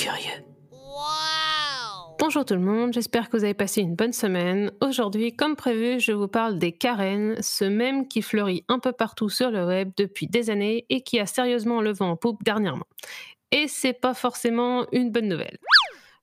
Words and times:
curieux. 0.00 0.44
Bonjour 2.18 2.44
tout 2.46 2.54
le 2.54 2.60
monde, 2.60 2.94
j'espère 2.94 3.28
que 3.28 3.36
vous 3.36 3.44
avez 3.44 3.54
passé 3.54 3.82
une 3.82 3.96
bonne 3.96 4.14
semaine. 4.14 4.72
Aujourd'hui, 4.80 5.36
comme 5.36 5.56
prévu, 5.56 6.00
je 6.00 6.12
vous 6.12 6.28
parle 6.28 6.58
des 6.58 6.72
Karen, 6.72 7.36
ce 7.42 7.66
même 7.66 8.08
qui 8.08 8.22
fleurit 8.22 8.64
un 8.68 8.78
peu 8.78 8.92
partout 8.92 9.28
sur 9.28 9.50
le 9.50 9.66
web 9.66 9.90
depuis 9.98 10.26
des 10.26 10.48
années 10.48 10.86
et 10.88 11.02
qui 11.02 11.20
a 11.20 11.26
sérieusement 11.26 11.82
le 11.82 11.92
vent 11.92 12.12
en 12.12 12.16
poupe 12.16 12.42
dernièrement. 12.42 12.86
Et 13.52 13.68
c'est 13.68 13.92
pas 13.92 14.14
forcément 14.14 14.86
une 14.92 15.10
bonne 15.10 15.28
nouvelle. 15.28 15.58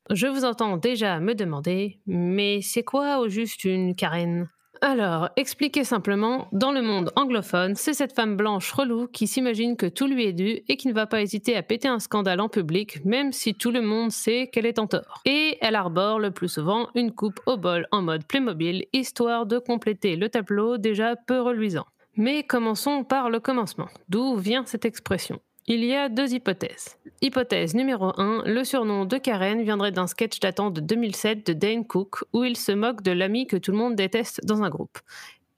Je 0.10 0.26
vous 0.26 0.44
entends 0.44 0.78
déjà 0.78 1.20
me 1.20 1.36
demander, 1.36 2.00
mais 2.08 2.62
c'est 2.64 2.84
quoi 2.84 3.20
au 3.20 3.30
juste 3.30 3.64
une 3.64 3.96
Karen? 3.96 4.50
Alors, 4.82 5.30
expliquer 5.36 5.84
simplement, 5.84 6.48
dans 6.52 6.72
le 6.72 6.82
monde 6.82 7.12
anglophone, 7.16 7.76
c'est 7.76 7.94
cette 7.94 8.14
femme 8.14 8.36
blanche 8.36 8.72
relou 8.72 9.08
qui 9.08 9.28
s'imagine 9.28 9.76
que 9.76 9.86
tout 9.86 10.08
lui 10.08 10.26
est 10.26 10.34
dû 10.34 10.62
et 10.68 10.78
qui 10.78 10.88
ne 10.88 10.94
va 10.94 11.08
pas 11.08 11.22
hésiter 11.22 11.56
à 11.56 11.64
péter 11.64 11.88
un 11.88 12.00
scandale 12.00 12.42
en 12.42 12.50
public, 12.50 13.04
même 13.06 13.32
si 13.32 13.54
tout 13.54 13.72
le 13.72 13.82
monde 13.82 14.12
sait 14.12 14.48
qu'elle 14.48 14.66
est 14.66 14.80
en 14.80 14.88
tort. 14.88 15.22
Et 15.26 15.58
elle 15.62 15.76
arbore 15.76 16.20
le 16.20 16.32
plus 16.32 16.50
souvent 16.50 16.90
une 16.96 17.12
coupe 17.12 17.40
au 17.46 17.58
bol 17.58 17.88
en 17.92 18.02
mode 18.02 18.26
Playmobil, 18.26 18.86
histoire 18.94 19.46
de 19.46 19.60
compléter 19.60 20.16
le 20.16 20.30
tableau 20.30 20.78
déjà 20.78 21.16
peu 21.16 21.42
reluisant. 21.42 21.86
Mais 22.16 22.44
commençons 22.44 23.04
par 23.04 23.30
le 23.30 23.40
commencement. 23.40 23.90
D'où 24.10 24.38
vient 24.38 24.66
cette 24.66 24.86
expression? 24.86 25.40
Il 25.68 25.84
y 25.84 25.94
a 25.94 26.08
deux 26.08 26.34
hypothèses. 26.34 26.98
Hypothèse 27.22 27.76
numéro 27.76 28.14
1, 28.18 28.44
le 28.46 28.64
surnom 28.64 29.04
de 29.06 29.18
Karen 29.18 29.62
viendrait 29.62 29.92
d'un 29.92 30.08
sketch 30.08 30.40
datant 30.40 30.72
de 30.72 30.80
2007 30.80 31.46
de 31.46 31.54
Dane 31.54 31.86
Cook 31.86 32.24
où 32.32 32.46
il 32.46 32.56
se 32.56 32.72
moque 32.72 33.02
de 33.02 33.12
l'ami 33.12 33.48
que 33.48 33.58
tout 33.58 33.72
le 33.72 33.78
monde 33.78 33.96
déteste 33.96 34.40
dans 34.46 34.64
un 34.64 34.70
groupe. 34.70 34.98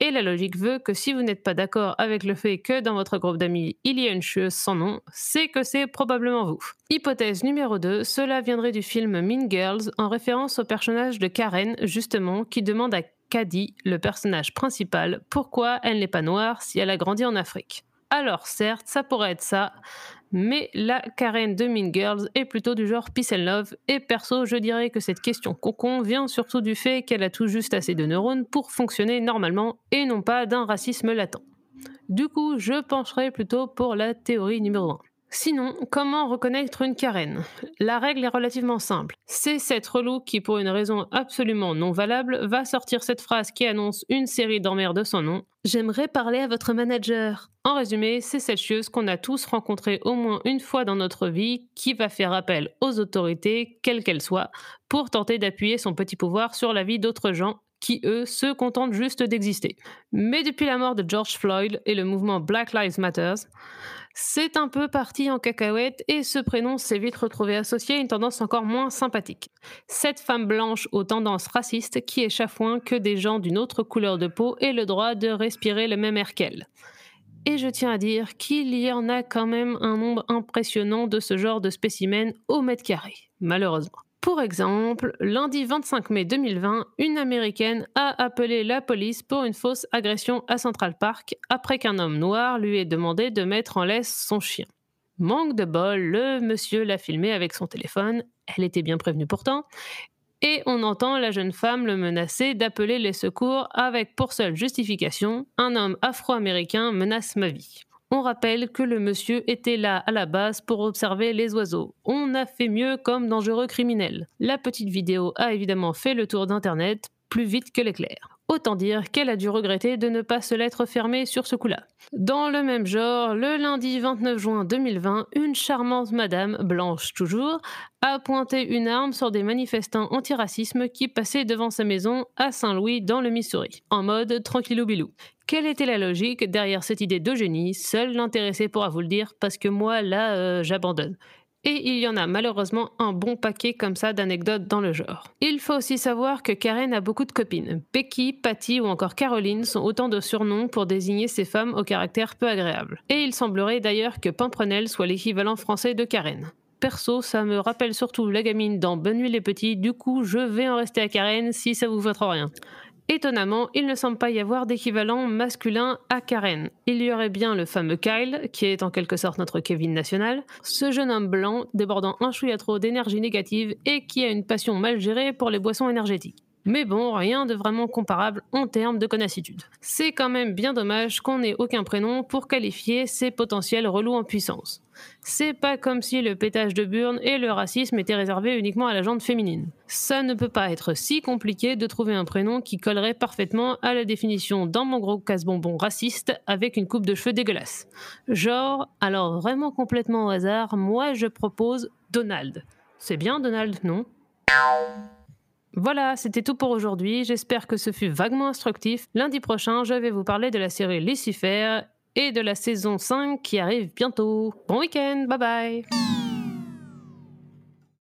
Et 0.00 0.10
la 0.10 0.22
logique 0.22 0.56
veut 0.56 0.78
que 0.78 0.94
si 0.94 1.12
vous 1.12 1.22
n'êtes 1.22 1.44
pas 1.44 1.54
d'accord 1.54 1.94
avec 1.98 2.24
le 2.24 2.34
fait 2.34 2.58
que 2.58 2.80
dans 2.80 2.94
votre 2.94 3.18
groupe 3.18 3.36
d'amis 3.36 3.76
il 3.84 4.00
y 4.00 4.08
a 4.08 4.12
une 4.12 4.22
chieuse 4.22 4.54
sans 4.54 4.74
nom, 4.74 5.00
c'est 5.12 5.48
que 5.48 5.62
c'est 5.62 5.86
probablement 5.86 6.46
vous. 6.46 6.58
Hypothèse 6.88 7.44
numéro 7.44 7.78
2, 7.78 8.02
cela 8.02 8.40
viendrait 8.40 8.72
du 8.72 8.82
film 8.82 9.20
Mean 9.20 9.48
Girls 9.48 9.92
en 9.96 10.08
référence 10.08 10.58
au 10.58 10.64
personnage 10.64 11.20
de 11.20 11.28
Karen 11.28 11.76
justement 11.82 12.44
qui 12.44 12.62
demande 12.62 12.94
à 12.94 13.02
Caddy, 13.28 13.74
le 13.84 13.98
personnage 13.98 14.54
principal, 14.54 15.22
pourquoi 15.30 15.78
elle 15.84 16.00
n'est 16.00 16.08
pas 16.08 16.22
noire 16.22 16.62
si 16.62 16.80
elle 16.80 16.90
a 16.90 16.96
grandi 16.96 17.24
en 17.24 17.36
Afrique. 17.36 17.84
Alors 18.10 18.46
certes, 18.46 18.86
ça 18.86 19.04
pourrait 19.04 19.32
être 19.32 19.42
ça, 19.42 19.72
mais 20.32 20.68
la 20.74 21.00
Karen 21.16 21.54
de 21.54 21.66
Mean 21.66 21.92
Girls 21.92 22.28
est 22.34 22.44
plutôt 22.44 22.74
du 22.74 22.86
genre 22.88 23.10
peace 23.10 23.32
and 23.32 23.44
love, 23.44 23.76
et 23.86 24.00
perso, 24.00 24.46
je 24.46 24.56
dirais 24.56 24.90
que 24.90 24.98
cette 24.98 25.20
question 25.20 25.54
cocon 25.54 26.02
vient 26.02 26.26
surtout 26.26 26.60
du 26.60 26.74
fait 26.74 27.02
qu'elle 27.02 27.22
a 27.22 27.30
tout 27.30 27.46
juste 27.46 27.72
assez 27.72 27.94
de 27.94 28.06
neurones 28.06 28.46
pour 28.46 28.72
fonctionner 28.72 29.20
normalement, 29.20 29.78
et 29.92 30.06
non 30.06 30.22
pas 30.22 30.46
d'un 30.46 30.64
racisme 30.64 31.12
latent. 31.12 31.42
Du 32.08 32.28
coup, 32.28 32.58
je 32.58 32.80
pencherai 32.82 33.30
plutôt 33.30 33.68
pour 33.68 33.94
la 33.94 34.14
théorie 34.14 34.60
numéro 34.60 34.90
1. 34.90 34.98
Sinon, 35.32 35.76
comment 35.92 36.28
reconnaître 36.28 36.82
une 36.82 36.96
Karen 36.96 37.44
La 37.78 38.00
règle 38.00 38.24
est 38.24 38.28
relativement 38.28 38.80
simple. 38.80 39.14
C'est 39.26 39.60
cette 39.60 39.86
relou 39.86 40.18
qui, 40.18 40.40
pour 40.40 40.58
une 40.58 40.68
raison 40.68 41.06
absolument 41.12 41.76
non 41.76 41.92
valable, 41.92 42.46
va 42.46 42.64
sortir 42.64 43.04
cette 43.04 43.20
phrase 43.20 43.52
qui 43.52 43.64
annonce 43.64 44.04
une 44.08 44.26
série 44.26 44.60
d'emmerdes 44.60 44.98
de 44.98 45.04
son 45.04 45.22
nom. 45.22 45.42
J'aimerais 45.64 46.08
parler 46.08 46.40
à 46.40 46.48
votre 46.48 46.72
manager. 46.72 47.50
En 47.62 47.76
résumé, 47.76 48.20
c'est 48.20 48.40
cette 48.40 48.58
chieuse 48.58 48.88
qu'on 48.88 49.06
a 49.06 49.18
tous 49.18 49.44
rencontrée 49.46 50.00
au 50.02 50.14
moins 50.14 50.40
une 50.44 50.58
fois 50.58 50.84
dans 50.84 50.96
notre 50.96 51.28
vie 51.28 51.68
qui 51.76 51.94
va 51.94 52.08
faire 52.08 52.32
appel 52.32 52.74
aux 52.80 52.98
autorités, 52.98 53.78
quelles 53.82 54.02
qu'elles 54.02 54.22
soient, 54.22 54.50
pour 54.88 55.10
tenter 55.10 55.38
d'appuyer 55.38 55.78
son 55.78 55.94
petit 55.94 56.16
pouvoir 56.16 56.56
sur 56.56 56.72
la 56.72 56.82
vie 56.82 56.98
d'autres 56.98 57.32
gens 57.32 57.60
qui, 57.80 58.00
eux, 58.04 58.26
se 58.26 58.52
contentent 58.52 58.92
juste 58.92 59.22
d'exister. 59.22 59.76
Mais 60.12 60.42
depuis 60.42 60.66
la 60.66 60.76
mort 60.78 60.94
de 60.94 61.04
George 61.06 61.36
Floyd 61.38 61.80
et 61.86 61.94
le 61.94 62.04
mouvement 62.04 62.40
Black 62.40 62.72
Lives 62.72 63.00
Matter, 63.00 63.34
c'est 64.14 64.56
un 64.56 64.68
peu 64.68 64.88
parti 64.88 65.30
en 65.30 65.38
cacahuète 65.38 66.02
et 66.08 66.22
ce 66.22 66.38
prénom 66.38 66.78
s'est 66.78 66.98
vite 66.98 67.16
retrouvé 67.16 67.56
associé 67.56 67.96
à 67.96 67.98
une 67.98 68.08
tendance 68.08 68.40
encore 68.40 68.64
moins 68.64 68.90
sympathique. 68.90 69.50
Cette 69.86 70.20
femme 70.20 70.46
blanche 70.46 70.88
aux 70.92 71.04
tendances 71.04 71.46
racistes 71.46 72.04
qui 72.04 72.24
échafouin 72.24 72.80
que 72.80 72.96
des 72.96 73.16
gens 73.16 73.38
d'une 73.38 73.58
autre 73.58 73.82
couleur 73.82 74.18
de 74.18 74.26
peau 74.26 74.56
aient 74.60 74.72
le 74.72 74.86
droit 74.86 75.14
de 75.14 75.28
respirer 75.28 75.86
le 75.86 75.96
même 75.96 76.16
air 76.16 76.34
qu'elle. 76.34 76.66
Et 77.46 77.56
je 77.56 77.68
tiens 77.68 77.92
à 77.92 77.98
dire 77.98 78.36
qu'il 78.36 78.74
y 78.74 78.92
en 78.92 79.08
a 79.08 79.22
quand 79.22 79.46
même 79.46 79.78
un 79.80 79.96
nombre 79.96 80.24
impressionnant 80.28 81.06
de 81.06 81.20
ce 81.20 81.36
genre 81.36 81.60
de 81.60 81.70
spécimens 81.70 82.32
au 82.48 82.60
mètre 82.60 82.82
carré, 82.82 83.14
malheureusement. 83.40 84.00
Pour 84.20 84.42
exemple, 84.42 85.16
lundi 85.18 85.64
25 85.64 86.10
mai 86.10 86.26
2020, 86.26 86.84
une 86.98 87.16
Américaine 87.16 87.88
a 87.94 88.22
appelé 88.22 88.64
la 88.64 88.82
police 88.82 89.22
pour 89.22 89.44
une 89.44 89.54
fausse 89.54 89.86
agression 89.92 90.44
à 90.46 90.58
Central 90.58 90.98
Park 90.98 91.36
après 91.48 91.78
qu'un 91.78 91.98
homme 91.98 92.18
noir 92.18 92.58
lui 92.58 92.76
ait 92.78 92.84
demandé 92.84 93.30
de 93.30 93.44
mettre 93.44 93.78
en 93.78 93.84
laisse 93.84 94.14
son 94.28 94.38
chien. 94.38 94.66
Manque 95.18 95.56
de 95.56 95.64
bol, 95.64 96.00
le 96.00 96.38
monsieur 96.40 96.84
l'a 96.84 96.98
filmé 96.98 97.32
avec 97.32 97.54
son 97.54 97.66
téléphone, 97.66 98.22
elle 98.46 98.64
était 98.64 98.82
bien 98.82 98.98
prévenue 98.98 99.26
pourtant, 99.26 99.64
et 100.42 100.62
on 100.66 100.82
entend 100.82 101.18
la 101.18 101.30
jeune 101.30 101.52
femme 101.52 101.86
le 101.86 101.96
menacer 101.96 102.52
d'appeler 102.52 102.98
les 102.98 103.14
secours 103.14 103.68
avec 103.72 104.16
pour 104.16 104.34
seule 104.34 104.54
justification 104.54 105.46
un 105.56 105.76
homme 105.76 105.96
afro-américain 106.02 106.92
menace 106.92 107.36
ma 107.36 107.48
vie. 107.48 107.84
On 108.12 108.22
rappelle 108.22 108.70
que 108.70 108.82
le 108.82 108.98
monsieur 108.98 109.48
était 109.48 109.76
là 109.76 109.98
à 109.98 110.10
la 110.10 110.26
base 110.26 110.60
pour 110.60 110.80
observer 110.80 111.32
les 111.32 111.54
oiseaux. 111.54 111.94
On 112.04 112.34
a 112.34 112.44
fait 112.44 112.68
mieux 112.68 112.96
comme 112.96 113.28
dangereux 113.28 113.68
criminel. 113.68 114.28
La 114.40 114.58
petite 114.58 114.88
vidéo 114.88 115.32
a 115.36 115.52
évidemment 115.52 115.92
fait 115.92 116.14
le 116.14 116.26
tour 116.26 116.48
d'Internet 116.48 117.08
plus 117.28 117.44
vite 117.44 117.72
que 117.72 117.80
l'éclair. 117.80 118.29
Autant 118.50 118.74
dire 118.74 119.12
qu'elle 119.12 119.28
a 119.28 119.36
dû 119.36 119.48
regretter 119.48 119.96
de 119.96 120.08
ne 120.08 120.22
pas 120.22 120.40
se 120.40 120.56
l'être 120.56 120.84
fermée 120.84 121.24
sur 121.24 121.46
ce 121.46 121.54
coup-là. 121.54 121.84
Dans 122.12 122.50
le 122.50 122.64
même 122.64 122.84
genre, 122.84 123.32
le 123.32 123.56
lundi 123.56 124.00
29 124.00 124.38
juin 124.38 124.64
2020, 124.64 125.28
une 125.36 125.54
charmante 125.54 126.10
madame, 126.10 126.58
blanche 126.64 127.14
toujours, 127.14 127.60
a 128.02 128.18
pointé 128.18 128.66
une 128.66 128.88
arme 128.88 129.12
sur 129.12 129.30
des 129.30 129.44
manifestants 129.44 130.08
antiracisme 130.10 130.88
qui 130.88 131.06
passaient 131.06 131.44
devant 131.44 131.70
sa 131.70 131.84
maison 131.84 132.24
à 132.34 132.50
Saint-Louis 132.50 133.02
dans 133.02 133.20
le 133.20 133.30
Missouri, 133.30 133.84
en 133.88 134.02
mode 134.02 134.42
tranquillou 134.42 134.84
bilou. 134.84 135.12
Quelle 135.46 135.66
était 135.66 135.86
la 135.86 135.98
logique 135.98 136.50
derrière 136.50 136.82
cette 136.82 137.00
idée 137.00 137.20
de 137.20 137.34
génie 137.36 137.74
Seul 137.74 138.14
l'intéressé 138.14 138.66
pourra 138.66 138.88
vous 138.88 139.00
le 139.00 139.06
dire, 139.06 139.32
parce 139.38 139.58
que 139.58 139.68
moi, 139.68 140.02
là, 140.02 140.34
euh, 140.34 140.62
j'abandonne. 140.64 141.16
Et 141.64 141.90
il 141.90 141.98
y 141.98 142.08
en 142.08 142.16
a 142.16 142.26
malheureusement 142.26 142.90
un 142.98 143.12
bon 143.12 143.36
paquet 143.36 143.74
comme 143.74 143.94
ça 143.94 144.14
d'anecdotes 144.14 144.66
dans 144.66 144.80
le 144.80 144.94
genre. 144.94 145.24
Il 145.42 145.60
faut 145.60 145.74
aussi 145.74 145.98
savoir 145.98 146.42
que 146.42 146.52
Karen 146.52 146.94
a 146.94 147.02
beaucoup 147.02 147.26
de 147.26 147.32
copines. 147.32 147.82
Becky, 147.92 148.32
Patty 148.32 148.80
ou 148.80 148.86
encore 148.86 149.14
Caroline 149.14 149.64
sont 149.64 149.82
autant 149.82 150.08
de 150.08 150.20
surnoms 150.20 150.68
pour 150.68 150.86
désigner 150.86 151.28
ces 151.28 151.44
femmes 151.44 151.74
au 151.74 151.84
caractère 151.84 152.36
peu 152.36 152.48
agréable. 152.48 153.02
Et 153.10 153.22
il 153.22 153.34
semblerait 153.34 153.80
d'ailleurs 153.80 154.20
que 154.20 154.30
Pimprenel 154.30 154.88
soit 154.88 155.06
l'équivalent 155.06 155.56
français 155.56 155.94
de 155.94 156.04
Karen. 156.04 156.50
Perso, 156.80 157.20
ça 157.20 157.44
me 157.44 157.58
rappelle 157.58 157.92
surtout 157.92 158.30
la 158.30 158.42
gamine 158.42 158.78
dans 158.78 158.96
Bonne 158.96 159.18
nuit 159.18 159.28
les 159.28 159.42
petits, 159.42 159.76
du 159.76 159.92
coup 159.92 160.24
je 160.24 160.38
vais 160.38 160.66
en 160.66 160.76
rester 160.76 161.02
à 161.02 161.08
Karen 161.08 161.52
si 161.52 161.74
ça 161.74 161.88
vous 161.88 162.10
trop 162.14 162.30
rien. 162.30 162.50
Étonnamment, 163.12 163.68
il 163.74 163.86
ne 163.86 163.96
semble 163.96 164.18
pas 164.18 164.30
y 164.30 164.38
avoir 164.38 164.66
d'équivalent 164.66 165.26
masculin 165.26 165.98
à 166.10 166.20
Karen. 166.20 166.70
Il 166.86 167.02
y 167.02 167.12
aurait 167.12 167.28
bien 167.28 167.56
le 167.56 167.64
fameux 167.64 167.96
Kyle, 167.96 168.48
qui 168.52 168.66
est 168.66 168.84
en 168.84 168.90
quelque 168.90 169.16
sorte 169.16 169.36
notre 169.38 169.58
Kevin 169.58 169.92
national, 169.92 170.44
ce 170.62 170.92
jeune 170.92 171.10
homme 171.10 171.26
blanc 171.26 171.64
débordant 171.74 172.14
un 172.20 172.30
chouïa 172.30 172.56
trop 172.56 172.78
d'énergie 172.78 173.20
négative 173.20 173.74
et 173.84 174.06
qui 174.06 174.22
a 174.22 174.30
une 174.30 174.46
passion 174.46 174.76
mal 174.76 175.00
gérée 175.00 175.32
pour 175.32 175.50
les 175.50 175.58
boissons 175.58 175.88
énergétiques. 175.88 176.44
Mais 176.70 176.84
bon, 176.84 177.14
rien 177.14 177.46
de 177.46 177.54
vraiment 177.56 177.88
comparable 177.88 178.42
en 178.52 178.68
termes 178.68 179.00
de 179.00 179.08
connassitude. 179.08 179.62
C'est 179.80 180.12
quand 180.12 180.28
même 180.28 180.54
bien 180.54 180.72
dommage 180.72 181.20
qu'on 181.20 181.40
n'ait 181.40 181.56
aucun 181.58 181.82
prénom 181.82 182.22
pour 182.22 182.46
qualifier 182.46 183.08
ces 183.08 183.32
potentiels 183.32 183.88
relous 183.88 184.14
en 184.14 184.22
puissance. 184.22 184.80
C'est 185.20 185.52
pas 185.52 185.76
comme 185.76 186.00
si 186.00 186.22
le 186.22 186.36
pétage 186.36 186.72
de 186.72 186.84
burne 186.84 187.18
et 187.24 187.38
le 187.38 187.50
racisme 187.50 187.98
étaient 187.98 188.14
réservés 188.14 188.56
uniquement 188.56 188.86
à 188.86 188.94
la 188.94 189.02
jante 189.02 189.20
féminine. 189.20 189.66
Ça 189.88 190.22
ne 190.22 190.32
peut 190.34 190.48
pas 190.48 190.70
être 190.70 190.94
si 190.94 191.22
compliqué 191.22 191.74
de 191.74 191.88
trouver 191.88 192.14
un 192.14 192.24
prénom 192.24 192.60
qui 192.60 192.76
collerait 192.76 193.14
parfaitement 193.14 193.76
à 193.82 193.92
la 193.92 194.04
définition 194.04 194.66
dans 194.66 194.84
mon 194.84 195.00
gros 195.00 195.18
casse-bonbon 195.18 195.76
raciste 195.76 196.40
avec 196.46 196.76
une 196.76 196.86
coupe 196.86 197.04
de 197.04 197.16
cheveux 197.16 197.32
dégueulasse. 197.32 197.88
Genre, 198.28 198.88
alors 199.00 199.40
vraiment 199.40 199.72
complètement 199.72 200.26
au 200.26 200.30
hasard, 200.30 200.76
moi 200.76 201.14
je 201.14 201.26
propose 201.26 201.90
Donald. 202.12 202.62
C'est 202.98 203.16
bien 203.16 203.40
Donald, 203.40 203.76
non? 203.82 204.04
Voilà, 205.74 206.16
c'était 206.16 206.42
tout 206.42 206.54
pour 206.54 206.70
aujourd'hui. 206.70 207.24
J'espère 207.24 207.66
que 207.66 207.76
ce 207.76 207.92
fut 207.92 208.08
vaguement 208.08 208.48
instructif. 208.48 209.06
Lundi 209.14 209.40
prochain, 209.40 209.84
je 209.84 209.94
vais 209.94 210.10
vous 210.10 210.24
parler 210.24 210.50
de 210.50 210.58
la 210.58 210.68
série 210.68 211.00
Lucifer 211.00 211.80
et 212.16 212.32
de 212.32 212.40
la 212.40 212.54
saison 212.54 212.98
5 212.98 213.40
qui 213.42 213.58
arrive 213.58 213.94
bientôt. 213.94 214.52
Bon 214.68 214.80
week-end, 214.80 215.26
bye 215.28 215.38
bye 215.38 216.19